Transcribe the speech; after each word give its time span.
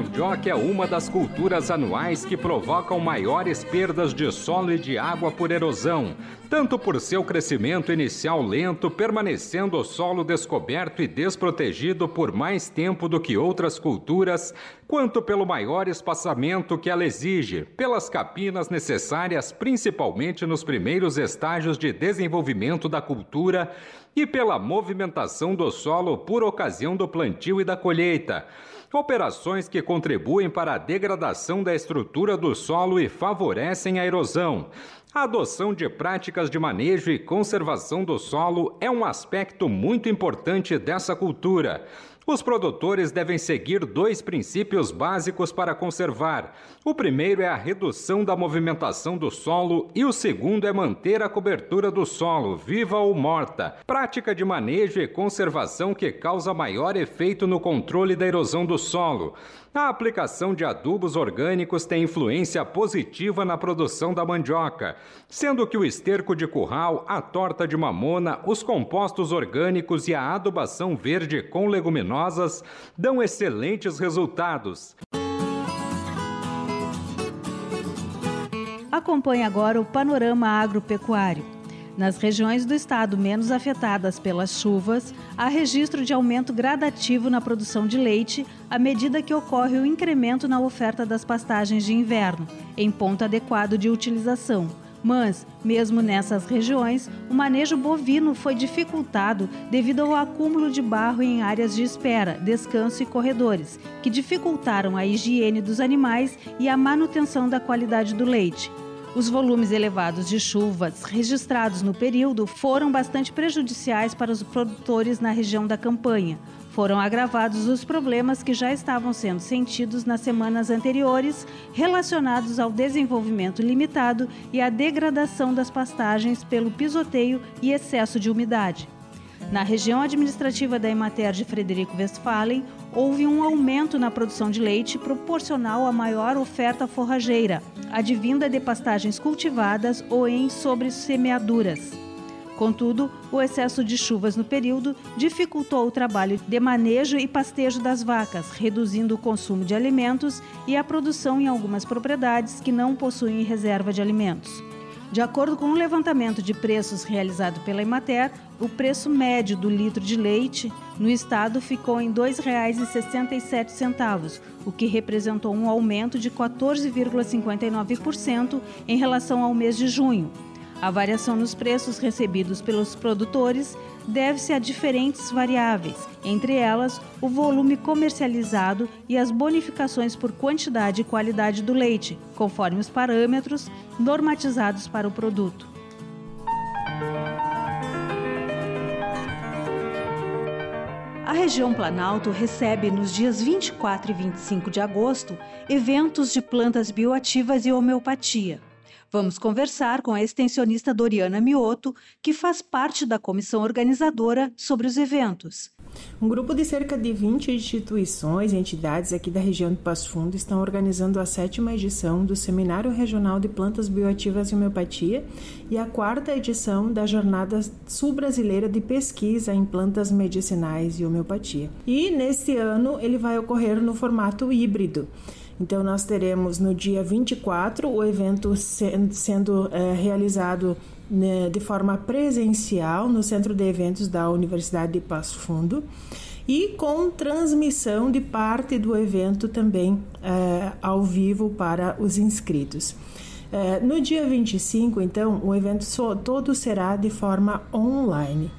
Mandioca 0.00 0.48
é 0.48 0.54
uma 0.54 0.86
das 0.86 1.10
culturas 1.10 1.70
anuais 1.70 2.24
que 2.24 2.34
provocam 2.34 2.98
maiores 2.98 3.62
perdas 3.62 4.14
de 4.14 4.32
solo 4.32 4.72
e 4.72 4.78
de 4.78 4.96
água 4.96 5.30
por 5.30 5.50
erosão, 5.50 6.16
tanto 6.48 6.78
por 6.78 6.98
seu 7.00 7.22
crescimento 7.22 7.92
inicial 7.92 8.42
lento, 8.42 8.90
permanecendo 8.90 9.76
o 9.76 9.84
solo 9.84 10.24
descoberto 10.24 11.02
e 11.02 11.06
desprotegido 11.06 12.08
por 12.08 12.32
mais 12.32 12.70
tempo 12.70 13.08
do 13.10 13.20
que 13.20 13.36
outras 13.36 13.78
culturas, 13.78 14.54
quanto 14.88 15.20
pelo 15.20 15.44
maior 15.44 15.86
espaçamento 15.86 16.78
que 16.78 16.88
ela 16.88 17.04
exige, 17.04 17.64
pelas 17.76 18.08
capinas 18.08 18.70
necessárias 18.70 19.52
principalmente 19.52 20.46
nos 20.46 20.64
primeiros 20.64 21.18
estágios 21.18 21.76
de 21.76 21.92
desenvolvimento 21.92 22.88
da 22.88 23.02
cultura 23.02 23.70
e 24.16 24.26
pela 24.26 24.58
movimentação 24.58 25.54
do 25.54 25.70
solo 25.70 26.16
por 26.18 26.42
ocasião 26.42 26.96
do 26.96 27.06
plantio 27.06 27.60
e 27.60 27.64
da 27.64 27.76
colheita. 27.76 28.46
Operações 28.92 29.68
que 29.68 29.80
contribuem 29.80 30.50
para 30.50 30.74
a 30.74 30.78
degradação 30.78 31.62
da 31.62 31.72
estrutura 31.72 32.36
do 32.36 32.56
solo 32.56 32.98
e 32.98 33.08
favorecem 33.08 34.00
a 34.00 34.04
erosão. 34.04 34.66
A 35.12 35.24
adoção 35.24 35.74
de 35.74 35.88
práticas 35.88 36.48
de 36.48 36.56
manejo 36.56 37.10
e 37.10 37.18
conservação 37.18 38.04
do 38.04 38.16
solo 38.16 38.76
é 38.80 38.88
um 38.88 39.04
aspecto 39.04 39.68
muito 39.68 40.08
importante 40.08 40.78
dessa 40.78 41.16
cultura. 41.16 41.84
Os 42.24 42.42
produtores 42.42 43.10
devem 43.10 43.36
seguir 43.36 43.84
dois 43.84 44.22
princípios 44.22 44.92
básicos 44.92 45.50
para 45.50 45.74
conservar. 45.74 46.54
O 46.84 46.94
primeiro 46.94 47.42
é 47.42 47.48
a 47.48 47.56
redução 47.56 48.24
da 48.24 48.36
movimentação 48.36 49.18
do 49.18 49.32
solo 49.32 49.88
e 49.96 50.04
o 50.04 50.12
segundo 50.12 50.64
é 50.64 50.72
manter 50.72 51.24
a 51.24 51.28
cobertura 51.28 51.90
do 51.90 52.06
solo, 52.06 52.56
viva 52.56 52.98
ou 52.98 53.12
morta. 53.12 53.74
Prática 53.84 54.32
de 54.32 54.44
manejo 54.44 55.00
e 55.00 55.08
conservação 55.08 55.92
que 55.92 56.12
causa 56.12 56.54
maior 56.54 56.96
efeito 56.96 57.48
no 57.48 57.58
controle 57.58 58.14
da 58.14 58.28
erosão 58.28 58.64
do 58.64 58.78
solo. 58.78 59.34
A 59.72 59.88
aplicação 59.88 60.52
de 60.52 60.64
adubos 60.64 61.14
orgânicos 61.14 61.86
tem 61.86 62.02
influência 62.02 62.64
positiva 62.64 63.44
na 63.44 63.56
produção 63.56 64.12
da 64.12 64.24
mandioca, 64.24 64.96
sendo 65.28 65.64
que 65.64 65.76
o 65.76 65.84
esterco 65.84 66.34
de 66.34 66.44
curral, 66.44 67.04
a 67.06 67.22
torta 67.22 67.68
de 67.68 67.76
mamona, 67.76 68.40
os 68.44 68.64
compostos 68.64 69.30
orgânicos 69.30 70.08
e 70.08 70.14
a 70.14 70.34
adubação 70.34 70.96
verde 70.96 71.40
com 71.40 71.68
leguminosas 71.68 72.64
dão 72.98 73.22
excelentes 73.22 74.00
resultados. 74.00 74.96
Acompanhe 78.90 79.44
agora 79.44 79.80
o 79.80 79.84
panorama 79.84 80.48
agropecuário. 80.48 81.59
Nas 81.96 82.16
regiões 82.16 82.64
do 82.64 82.72
estado 82.72 83.18
menos 83.18 83.50
afetadas 83.50 84.18
pelas 84.18 84.60
chuvas, 84.60 85.12
há 85.36 85.48
registro 85.48 86.04
de 86.04 86.12
aumento 86.12 86.52
gradativo 86.52 87.28
na 87.28 87.40
produção 87.40 87.86
de 87.86 87.98
leite 87.98 88.46
à 88.70 88.78
medida 88.78 89.20
que 89.20 89.34
ocorre 89.34 89.78
o 89.78 89.84
incremento 89.84 90.48
na 90.48 90.60
oferta 90.60 91.04
das 91.04 91.24
pastagens 91.24 91.84
de 91.84 91.92
inverno, 91.92 92.46
em 92.76 92.90
ponto 92.90 93.24
adequado 93.24 93.76
de 93.76 93.90
utilização. 93.90 94.68
Mas, 95.02 95.46
mesmo 95.64 96.02
nessas 96.02 96.44
regiões, 96.44 97.10
o 97.30 97.34
manejo 97.34 97.76
bovino 97.76 98.34
foi 98.34 98.54
dificultado 98.54 99.48
devido 99.70 100.00
ao 100.00 100.14
acúmulo 100.14 100.70
de 100.70 100.82
barro 100.82 101.22
em 101.22 101.42
áreas 101.42 101.74
de 101.74 101.82
espera, 101.82 102.34
descanso 102.34 103.02
e 103.02 103.06
corredores, 103.06 103.80
que 104.02 104.10
dificultaram 104.10 104.96
a 104.96 105.06
higiene 105.06 105.62
dos 105.62 105.80
animais 105.80 106.38
e 106.58 106.68
a 106.68 106.76
manutenção 106.76 107.48
da 107.48 107.58
qualidade 107.58 108.14
do 108.14 108.24
leite. 108.24 108.70
Os 109.14 109.28
volumes 109.28 109.72
elevados 109.72 110.28
de 110.28 110.38
chuvas 110.38 111.02
registrados 111.02 111.82
no 111.82 111.92
período 111.92 112.46
foram 112.46 112.92
bastante 112.92 113.32
prejudiciais 113.32 114.14
para 114.14 114.30
os 114.30 114.40
produtores 114.40 115.18
na 115.18 115.32
região 115.32 115.66
da 115.66 115.76
campanha. 115.76 116.38
Foram 116.70 117.00
agravados 117.00 117.66
os 117.66 117.84
problemas 117.84 118.40
que 118.40 118.54
já 118.54 118.72
estavam 118.72 119.12
sendo 119.12 119.40
sentidos 119.40 120.04
nas 120.04 120.20
semanas 120.20 120.70
anteriores, 120.70 121.44
relacionados 121.72 122.60
ao 122.60 122.70
desenvolvimento 122.70 123.60
limitado 123.60 124.28
e 124.52 124.60
à 124.60 124.70
degradação 124.70 125.52
das 125.52 125.72
pastagens 125.72 126.44
pelo 126.44 126.70
pisoteio 126.70 127.42
e 127.60 127.72
excesso 127.72 128.20
de 128.20 128.30
umidade. 128.30 128.88
Na 129.50 129.64
região 129.64 130.00
administrativa 130.00 130.78
da 130.78 130.88
Emater 130.88 131.32
de 131.32 131.44
Frederico 131.44 131.96
Westphalen, 131.96 132.64
houve 132.92 133.26
um 133.26 133.42
aumento 133.42 133.98
na 133.98 134.10
produção 134.10 134.50
de 134.50 134.60
leite 134.60 134.98
proporcional 134.98 135.86
à 135.86 135.92
maior 135.92 136.36
oferta 136.36 136.86
forrageira, 136.86 137.62
advinda 137.90 138.48
de 138.48 138.58
pastagens 138.58 139.18
cultivadas 139.18 140.04
ou 140.08 140.26
em 140.26 140.48
sobressemeaduras. 140.48 141.92
Contudo, 142.56 143.10
o 143.32 143.40
excesso 143.40 143.82
de 143.82 143.96
chuvas 143.96 144.36
no 144.36 144.44
período 144.44 144.94
dificultou 145.16 145.86
o 145.86 145.90
trabalho 145.90 146.38
de 146.46 146.60
manejo 146.60 147.16
e 147.16 147.26
pastejo 147.26 147.80
das 147.80 148.02
vacas, 148.02 148.50
reduzindo 148.50 149.14
o 149.14 149.18
consumo 149.18 149.64
de 149.64 149.74
alimentos 149.74 150.42
e 150.66 150.76
a 150.76 150.84
produção 150.84 151.40
em 151.40 151.48
algumas 151.48 151.86
propriedades 151.86 152.60
que 152.60 152.70
não 152.70 152.94
possuem 152.94 153.42
reserva 153.44 153.94
de 153.94 154.02
alimentos. 154.02 154.62
De 155.10 155.22
acordo 155.22 155.56
com 155.56 155.64
um 155.64 155.74
levantamento 155.74 156.42
de 156.42 156.52
preços 156.52 157.02
realizado 157.02 157.58
pela 157.64 157.80
Emater, 157.80 158.30
o 158.60 158.68
preço 158.68 159.08
médio 159.08 159.56
do 159.56 159.70
litro 159.70 160.04
de 160.04 160.14
leite 160.14 160.70
no 161.00 161.08
estado 161.08 161.60
ficou 161.62 161.98
em 161.98 162.08
R$ 162.08 162.14
2,67, 162.14 164.38
o 164.66 164.70
que 164.70 164.84
representou 164.84 165.54
um 165.54 165.66
aumento 165.68 166.18
de 166.18 166.30
14,59% 166.30 168.60
em 168.86 168.98
relação 168.98 169.42
ao 169.42 169.54
mês 169.54 169.78
de 169.78 169.88
junho. 169.88 170.30
A 170.82 170.90
variação 170.90 171.36
nos 171.36 171.54
preços 171.54 171.96
recebidos 171.98 172.60
pelos 172.60 172.94
produtores 172.94 173.78
deve-se 174.06 174.52
a 174.52 174.58
diferentes 174.58 175.30
variáveis, 175.30 175.96
entre 176.22 176.52
elas 176.54 177.00
o 177.20 177.28
volume 177.28 177.78
comercializado 177.78 178.86
e 179.08 179.16
as 179.16 179.30
bonificações 179.30 180.14
por 180.14 180.32
quantidade 180.32 181.00
e 181.00 181.04
qualidade 181.04 181.62
do 181.62 181.72
leite, 181.72 182.18
conforme 182.34 182.78
os 182.78 182.90
parâmetros 182.90 183.70
normatizados 183.98 184.86
para 184.86 185.08
o 185.08 185.10
produto. 185.10 185.69
A 191.30 191.32
região 191.32 191.72
Planalto 191.72 192.32
recebe 192.32 192.90
nos 192.90 193.14
dias 193.14 193.40
24 193.40 194.10
e 194.10 194.14
25 194.14 194.68
de 194.68 194.80
agosto 194.80 195.38
eventos 195.68 196.32
de 196.32 196.42
plantas 196.42 196.90
bioativas 196.90 197.64
e 197.64 197.72
homeopatia. 197.72 198.60
Vamos 199.12 199.38
conversar 199.38 200.02
com 200.02 200.12
a 200.12 200.20
extensionista 200.20 200.92
Doriana 200.92 201.40
Mioto, 201.40 201.94
que 202.20 202.32
faz 202.32 202.60
parte 202.60 203.06
da 203.06 203.16
comissão 203.16 203.62
organizadora 203.62 204.52
sobre 204.56 204.88
os 204.88 204.96
eventos. 204.96 205.70
Um 206.22 206.28
grupo 206.28 206.54
de 206.54 206.64
cerca 206.64 206.98
de 206.98 207.12
20 207.12 207.50
instituições 207.50 208.52
e 208.52 208.56
entidades 208.56 209.12
aqui 209.12 209.30
da 209.30 209.40
região 209.40 209.70
de 209.70 209.78
Passo 209.78 210.10
Fundo 210.10 210.36
estão 210.36 210.60
organizando 210.60 211.18
a 211.18 211.24
sétima 211.24 211.72
edição 211.72 212.24
do 212.24 212.36
Seminário 212.36 212.90
Regional 212.90 213.40
de 213.40 213.48
Plantas 213.48 213.88
Bioativas 213.88 214.50
e 214.50 214.54
Homeopatia 214.54 215.24
e 215.70 215.78
a 215.78 215.86
quarta 215.86 216.36
edição 216.36 216.92
da 216.92 217.06
Jornada 217.06 217.60
Sul-Brasileira 217.86 218.68
de 218.68 218.80
Pesquisa 218.80 219.54
em 219.54 219.64
Plantas 219.64 220.10
Medicinais 220.12 221.00
e 221.00 221.06
Homeopatia. 221.06 221.70
E 221.86 222.10
neste 222.10 222.56
ano 222.56 222.98
ele 223.00 223.16
vai 223.16 223.38
ocorrer 223.38 223.80
no 223.80 223.94
formato 223.94 224.52
híbrido. 224.52 225.08
Então, 225.60 225.84
nós 225.84 226.04
teremos 226.04 226.58
no 226.58 226.74
dia 226.74 227.02
24 227.02 227.86
o 227.86 228.02
evento 228.02 228.54
sendo 228.56 229.68
é, 229.70 229.92
realizado 229.92 230.74
né, 231.10 231.50
de 231.50 231.60
forma 231.60 231.96
presencial 231.98 233.08
no 233.08 233.22
Centro 233.22 233.54
de 233.54 233.64
Eventos 233.64 234.08
da 234.08 234.30
Universidade 234.30 234.92
de 234.92 235.00
Passo 235.00 235.38
Fundo 235.38 235.82
e 236.46 236.68
com 236.76 237.10
transmissão 237.10 238.10
de 238.10 238.20
parte 238.20 238.78
do 238.78 238.96
evento 238.96 239.48
também 239.48 240.02
é, 240.22 240.72
ao 240.80 241.02
vivo 241.02 241.50
para 241.50 241.96
os 241.98 242.18
inscritos. 242.18 242.94
É, 243.52 243.80
no 243.80 244.00
dia 244.00 244.26
25, 244.26 245.00
então, 245.00 245.40
o 245.44 245.54
evento 245.54 245.84
todo 246.24 246.54
será 246.54 246.96
de 246.96 247.10
forma 247.10 247.62
online. 247.74 248.50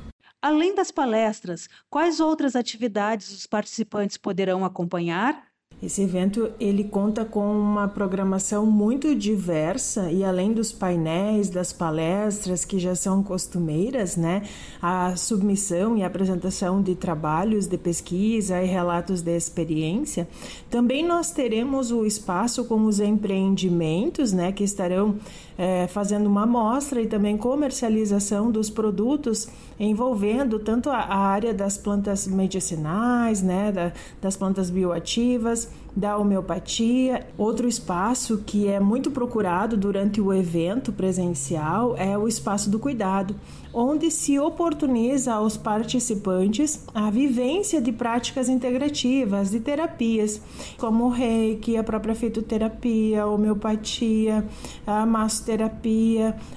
Além 0.41 0.75
das 0.75 0.89
palestras, 0.89 1.69
quais 1.89 2.19
outras 2.19 2.55
atividades 2.55 3.31
os 3.31 3.45
participantes 3.45 4.17
poderão 4.17 4.65
acompanhar? 4.65 5.50
Esse 5.81 6.03
evento 6.03 6.51
ele 6.59 6.83
conta 6.83 7.25
com 7.25 7.43
uma 7.59 7.87
programação 7.87 8.67
muito 8.67 9.15
diversa 9.15 10.11
e 10.11 10.23
além 10.23 10.53
dos 10.53 10.71
painéis, 10.71 11.49
das 11.49 11.73
palestras 11.73 12.63
que 12.63 12.77
já 12.77 12.93
são 12.93 13.23
costumeiras, 13.23 14.15
né, 14.15 14.43
a 14.79 15.15
submissão 15.15 15.97
e 15.97 16.03
apresentação 16.03 16.83
de 16.83 16.93
trabalhos 16.93 17.65
de 17.65 17.79
pesquisa 17.79 18.61
e 18.61 18.67
relatos 18.67 19.23
de 19.23 19.35
experiência, 19.35 20.27
também 20.69 21.03
nós 21.03 21.31
teremos 21.31 21.91
o 21.91 22.05
espaço 22.05 22.63
com 22.65 22.85
os 22.85 22.99
empreendimentos, 22.99 24.31
né, 24.31 24.51
que 24.51 24.63
estarão 24.63 25.15
é, 25.61 25.85
fazendo 25.85 26.25
uma 26.25 26.41
amostra 26.41 26.99
e 26.99 27.05
também 27.05 27.37
comercialização 27.37 28.49
dos 28.49 28.67
produtos 28.67 29.47
envolvendo 29.79 30.57
tanto 30.57 30.89
a, 30.89 30.97
a 30.97 31.17
área 31.17 31.53
das 31.53 31.77
plantas 31.77 32.25
medicinais, 32.25 33.43
né, 33.43 33.71
da, 33.71 33.91
das 34.19 34.35
plantas 34.35 34.71
bioativas, 34.71 35.69
da 35.95 36.17
homeopatia. 36.17 37.27
Outro 37.37 37.67
espaço 37.67 38.41
que 38.45 38.67
é 38.67 38.79
muito 38.79 39.11
procurado 39.11 39.77
durante 39.77 40.19
o 40.19 40.33
evento 40.33 40.91
presencial 40.91 41.95
é 41.95 42.17
o 42.17 42.27
espaço 42.27 42.69
do 42.69 42.79
cuidado, 42.79 43.35
onde 43.73 44.09
se 44.11 44.39
oportuniza 44.39 45.33
aos 45.33 45.57
participantes 45.57 46.85
a 46.93 47.09
vivência 47.09 47.81
de 47.81 47.91
práticas 47.91 48.49
integrativas, 48.49 49.51
de 49.51 49.59
terapias, 49.59 50.41
como 50.77 51.05
o 51.05 51.09
reiki, 51.09 51.77
a 51.77 51.83
própria 51.83 52.15
fitoterapia, 52.15 53.23
a 53.23 53.27
homeopatia, 53.27 54.45
a 54.85 55.05
massoterapia, 55.05 55.50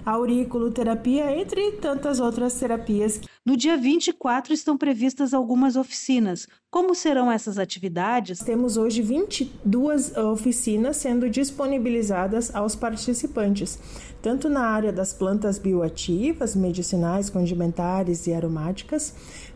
a 0.04 0.12
auriculoterapia, 0.12 1.36
entre 1.40 1.72
tantas 1.72 2.20
outras 2.20 2.54
terapias. 2.54 3.20
No 3.44 3.56
dia 3.56 3.76
24 3.76 4.54
estão 4.54 4.76
previstas 4.76 5.34
algumas 5.34 5.76
oficinas. 5.76 6.46
Como 6.70 6.94
serão 6.94 7.30
essas 7.30 7.58
atividades? 7.58 8.38
Temos 8.40 8.76
hoje 8.76 9.02
22 9.02 10.16
oficinas 10.16 10.96
sendo 10.96 11.28
disponibilizadas 11.28 12.54
aos 12.54 12.74
participantes, 12.74 13.78
tanto 14.22 14.48
na 14.48 14.62
área 14.62 14.92
das 14.92 15.12
plantas 15.12 15.58
bioativas, 15.58 16.56
medicinais, 16.56 17.30
condimentares 17.30 18.26
e 18.26 18.32
aromáticas, 18.32 19.14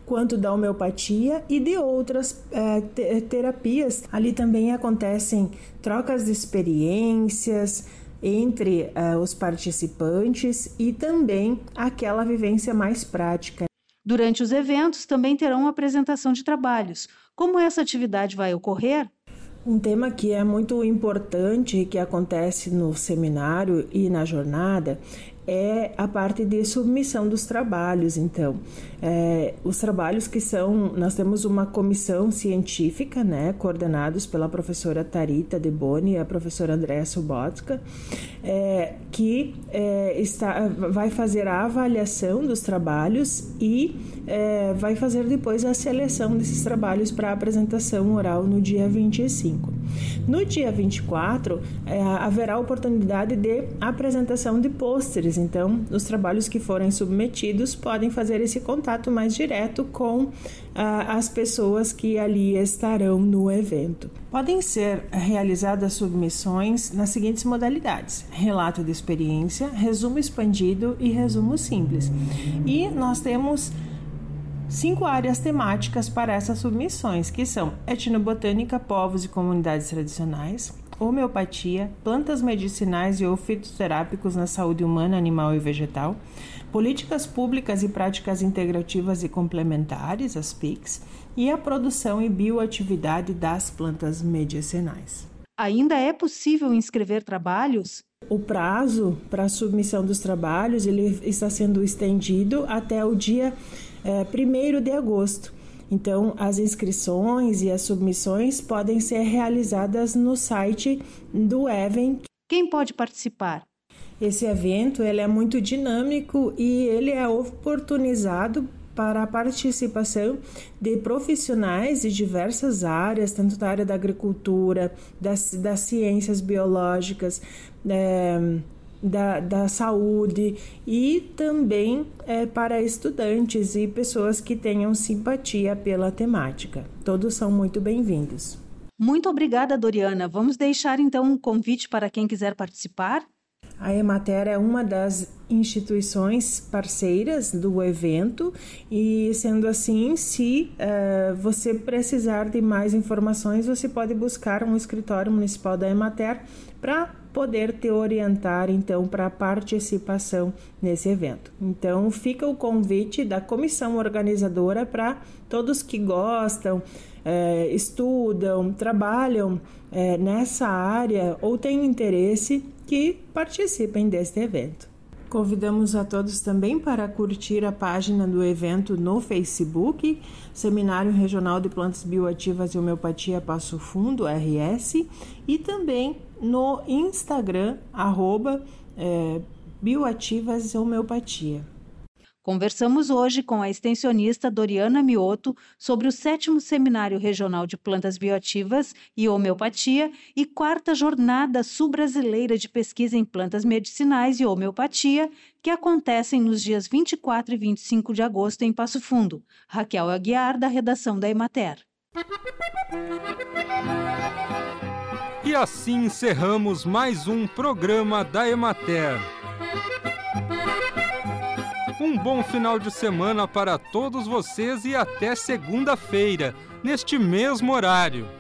quanto 0.09 0.39
da 0.39 0.53
homeopatia 0.53 1.45
e 1.49 1.61
de 1.61 1.77
outras 1.77 2.41
é, 2.51 2.81
terapias. 3.21 4.05
Ali 4.11 4.33
também 4.33 4.73
acontecem 4.73 5.51
trocas 5.83 6.25
de 6.25 6.33
experiências, 6.33 7.85
entre 8.23 8.91
uh, 8.95 9.19
os 9.19 9.35
participantes 9.35 10.75
e 10.79 10.93
também 10.93 11.61
aquela 11.75 12.25
vivência 12.25 12.75
mais 12.75 13.05
prática. 13.05 13.67
Durante 14.05 14.43
os 14.43 14.53
eventos 14.53 15.05
também 15.05 15.37
terão 15.37 15.61
uma 15.61 15.71
apresentação 15.71 16.33
de 16.33 16.43
trabalhos. 16.43 17.09
Como 17.37 17.59
essa 17.59 17.83
atividade 17.83 18.35
vai 18.37 18.55
ocorrer? 18.55 19.09
Um 19.67 19.79
tema 19.79 20.11
que 20.11 20.33
é 20.33 20.43
muito 20.43 20.83
importante 20.83 21.85
que 21.85 21.99
acontece 21.99 22.71
no 22.71 22.95
seminário 22.95 23.87
e 23.93 24.09
na 24.09 24.25
jornada 24.25 24.99
é 25.49 25.93
a 25.97 26.07
parte 26.07 26.45
de 26.45 26.63
submissão 26.63 27.27
dos 27.27 27.47
trabalhos. 27.47 28.19
Então, 28.19 28.57
é, 29.01 29.55
os 29.65 29.79
trabalhos 29.79 30.29
que 30.29 30.41
são, 30.41 30.93
nós 30.93 31.15
temos 31.15 31.47
uma 31.47 31.65
comissão 31.65 32.31
científica, 32.31 33.25
né, 33.25 33.55
coordenados 33.57 34.27
pela 34.27 34.47
professora 34.47 35.03
Tarita 35.03 35.59
De 35.59 35.71
Boni 35.71 36.13
e 36.13 36.19
a 36.19 36.25
professora 36.25 36.75
Andréa 36.75 37.07
Subotka, 37.07 37.81
é, 38.45 38.95
que 39.11 39.55
é, 39.71 40.21
está, 40.21 40.69
vai 40.69 41.09
fazer 41.09 41.49
a 41.49 41.65
avaliação 41.65 42.45
dos 42.45 42.61
trabalhos 42.61 43.49
e 43.59 43.97
é, 44.27 44.75
vai 44.75 44.97
fazer 44.97 45.25
depois 45.25 45.65
a 45.65 45.73
seleção 45.73 46.37
desses 46.37 46.63
trabalhos 46.63 47.11
para 47.11 47.33
apresentação 47.33 48.13
oral 48.15 48.45
no 48.45 48.61
dia 48.61 48.87
25. 48.87 49.73
No 50.27 50.45
dia 50.45 50.71
24, 50.71 51.61
é, 51.87 52.03
haverá 52.03 52.59
oportunidade 52.59 53.35
de 53.35 53.65
apresentação 53.81 54.61
de 54.61 54.69
pôsteres, 54.69 55.38
então, 55.39 55.81
os 55.91 56.05
trabalhos 56.05 56.49
que 56.49 56.61
forem 56.61 56.91
submetidos 56.91 57.75
podem 57.75 58.11
fazer 58.11 58.41
esse 58.41 58.61
contato 58.61 59.11
mais 59.11 59.35
direto 59.35 59.85
com 59.85 60.31
ah, 60.75 61.17
as 61.17 61.29
pessoas 61.29 61.93
que 61.93 62.19
ali 62.19 62.57
estarão 62.57 63.19
no 63.21 63.51
evento. 63.51 64.11
Podem 64.31 64.61
ser 64.61 65.05
realizadas 65.11 65.95
submissões 65.95 66.93
nas 66.93 67.11
seguintes 67.11 67.45
modalidades: 67.45 68.27
relato 68.31 68.85
de 68.85 68.91
experiência, 68.91 69.69
resumo 69.69 70.19
expandido 70.19 70.97
e 71.01 71.11
resumo 71.11 71.57
simples. 71.57 72.11
E 72.67 72.89
nós 72.89 73.21
temos 73.21 73.73
cinco 74.69 75.07
áreas 75.07 75.39
temáticas 75.39 76.09
para 76.09 76.33
essas 76.33 76.59
submissões, 76.59 77.31
que 77.31 77.47
são 77.47 77.73
etnobotânica, 77.87 78.79
povos 78.79 79.25
e 79.25 79.29
comunidades 79.29 79.89
tradicionais, 79.89 80.73
homeopatia, 80.99 81.91
plantas 82.03 82.43
medicinais 82.43 83.21
e 83.21 83.27
ou 83.27 83.37
fitoterápicos 83.37 84.35
na 84.35 84.47
saúde 84.47 84.85
humana, 84.85 85.17
animal 85.17 85.55
e 85.55 85.59
vegetal, 85.59 86.17
políticas 86.73 87.27
públicas 87.27 87.83
e 87.83 87.89
práticas 87.89 88.43
integrativas 88.43 89.23
e 89.23 89.29
complementares, 89.29 90.37
as 90.37 90.53
PICs, 90.53 91.03
e 91.37 91.51
a 91.51 91.57
produção 91.57 92.21
e 92.21 92.29
bioatividade 92.29 93.33
das 93.33 93.71
plantas 93.71 94.21
medicinais. 94.23 95.27
Ainda 95.57 95.97
é 95.97 96.13
possível 96.13 96.73
inscrever 96.73 97.23
trabalhos? 97.23 98.03
O 98.29 98.39
prazo 98.39 99.17
para 99.31 99.45
a 99.45 99.49
submissão 99.49 100.05
dos 100.05 100.19
trabalhos 100.19 100.87
ele 100.87 101.19
está 101.23 101.49
sendo 101.49 101.83
estendido 101.83 102.65
até 102.69 103.05
o 103.05 103.15
dia 103.15 103.55
é, 104.05 104.23
1 104.23 104.81
de 104.81 104.91
agosto. 104.91 105.53
Então, 105.91 106.35
as 106.37 106.59
inscrições 106.59 107.63
e 107.63 107.71
as 107.71 107.83
submissões 107.83 108.61
podem 108.61 109.01
ser 109.01 109.21
realizadas 109.21 110.15
no 110.15 110.37
site 110.37 111.01
do 111.33 111.69
Even. 111.69 112.21
Quem 112.49 112.69
pode 112.69 112.93
participar? 112.93 113.63
Esse 114.21 114.45
evento 114.47 115.03
ele 115.03 115.21
é 115.21 115.27
muito 115.27 115.61
dinâmico 115.61 116.53
e 116.59 116.87
ele 116.87 117.11
é 117.11 117.27
oportunizado 117.29 118.69
para 118.95 119.23
a 119.23 119.27
participação 119.29 120.39
de 120.81 120.97
profissionais 120.97 122.03
de 122.03 122.13
diversas 122.13 122.83
áreas, 122.83 123.31
tanto 123.31 123.57
da 123.57 123.69
área 123.69 123.87
da 123.87 123.95
agricultura, 123.95 124.93
das, 125.21 125.55
das 125.55 125.81
ciências 125.81 126.41
biológicas, 126.41 127.41
é, 127.89 128.59
da, 129.03 129.41
da 129.41 129.69
saúde 129.69 130.57
e 130.87 131.33
também 131.37 132.07
é, 132.27 132.47
para 132.47 132.83
estudantes 132.83 133.75
e 133.75 133.87
pessoas 133.87 134.41
que 134.41 134.57
tenham 134.57 134.95
simpatia 134.95 135.77
pela 135.77 136.11
temática. 136.11 136.85
Todos 137.05 137.35
são 137.35 137.51
muito 137.51 137.81
bem-vindos. 137.81 138.59
Muito 138.99 139.29
obrigada, 139.29 139.79
Doriana. 139.79 140.27
Vamos 140.27 140.57
deixar 140.57 140.99
então 140.99 141.25
um 141.25 141.39
convite 141.39 141.89
para 141.89 142.11
quem 142.11 142.27
quiser 142.27 142.57
participar? 142.57 143.25
A 143.79 143.95
Emater 143.95 144.49
é 144.49 144.59
uma 144.59 144.83
das 144.83 145.33
instituições 145.49 146.59
parceiras 146.59 147.53
do 147.53 147.81
evento 147.81 148.53
e, 148.91 149.33
sendo 149.35 149.69
assim, 149.69 150.17
se 150.17 150.73
uh, 150.73 151.37
você 151.37 151.73
precisar 151.73 152.49
de 152.49 152.61
mais 152.61 152.93
informações, 152.93 153.67
você 153.67 153.89
pode 153.89 154.13
buscar 154.15 154.65
um 154.65 154.77
escritório 154.77 155.31
municipal 155.31 155.77
da 155.77 155.89
Emater 155.89 156.43
para 156.81 157.15
poder 157.33 157.73
te 157.73 157.91
orientar 157.91 158.71
então 158.71 159.07
para 159.07 159.27
a 159.27 159.31
participação 159.31 160.53
nesse 160.81 161.09
evento. 161.09 161.53
Então 161.61 162.11
fica 162.11 162.47
o 162.47 162.55
convite 162.55 163.25
da 163.25 163.41
comissão 163.41 163.97
organizadora 163.97 164.85
para 164.87 165.19
todos 165.49 165.83
que 165.83 165.99
gostam, 165.99 166.83
é, 167.25 167.69
estudam, 167.69 168.73
trabalham 168.73 169.61
é, 169.93 170.17
nessa 170.17 170.67
área 170.69 171.37
ou 171.41 171.59
têm 171.59 171.85
interesse 171.85 172.65
que 172.87 173.19
participem 173.33 174.09
deste 174.09 174.41
evento. 174.41 174.89
Convidamos 175.29 175.95
a 175.95 176.07
todos 176.07 176.41
também 176.41 176.79
para 176.79 177.07
curtir 177.07 177.63
a 177.63 177.71
página 177.71 178.27
do 178.27 178.43
evento 178.43 178.97
no 178.97 179.21
Facebook, 179.21 180.23
Seminário 180.55 181.13
Regional 181.13 181.61
de 181.61 181.69
Plantas 181.69 182.03
Bioativas 182.03 182.73
e 182.73 182.79
Homeopatia 182.79 183.39
Passo 183.39 183.79
Fundo, 183.79 184.25
RS, 184.25 185.05
e 185.47 185.59
também 185.59 186.17
no 186.41 186.83
Instagram, 186.87 187.79
arroba 187.93 188.65
é, 188.97 189.41
Bioativas 189.81 190.75
Homeopatia. 190.75 191.65
Conversamos 192.49 193.11
hoje 193.11 193.43
com 193.43 193.61
a 193.61 193.69
extensionista 193.69 194.51
Doriana 194.51 195.03
Mioto 195.03 195.55
sobre 195.79 196.09
o 196.09 196.11
sétimo 196.11 196.63
Seminário 196.63 197.19
Regional 197.19 197.67
de 197.67 197.77
Plantas 197.77 198.17
Bioativas 198.17 198.95
e 199.15 199.29
Homeopatia 199.29 200.11
e 200.35 200.47
quarta 200.47 200.95
Jornada 200.95 201.63
Sul-Brasileira 201.63 202.57
de 202.57 202.67
Pesquisa 202.67 203.19
em 203.19 203.25
Plantas 203.25 203.67
Medicinais 203.67 204.41
e 204.41 204.47
Homeopatia, 204.47 205.31
que 205.63 205.69
acontecem 205.69 206.41
nos 206.41 206.63
dias 206.63 206.89
24 206.89 207.55
e 207.55 207.59
25 207.59 208.15
de 208.15 208.23
agosto 208.23 208.63
em 208.63 208.73
Passo 208.73 208.99
Fundo. 208.99 209.45
Raquel 209.69 210.09
Aguiar, 210.09 210.59
da 210.59 210.69
redação 210.69 211.21
da 211.21 211.29
Emater. 211.29 211.85
E 215.45 215.55
assim 215.55 216.05
encerramos 216.07 216.85
mais 216.85 217.29
um 217.29 217.47
programa 217.47 218.25
da 218.25 218.49
Emater. 218.49 219.19
Um 222.01 222.19
bom 222.19 222.43
final 222.43 222.79
de 222.79 222.91
semana 222.91 223.47
para 223.47 223.79
todos 223.79 224.27
vocês 224.27 224.85
e 224.85 224.95
até 224.95 225.35
segunda-feira, 225.35 226.55
neste 226.83 227.19
mesmo 227.19 227.73
horário. 227.73 228.38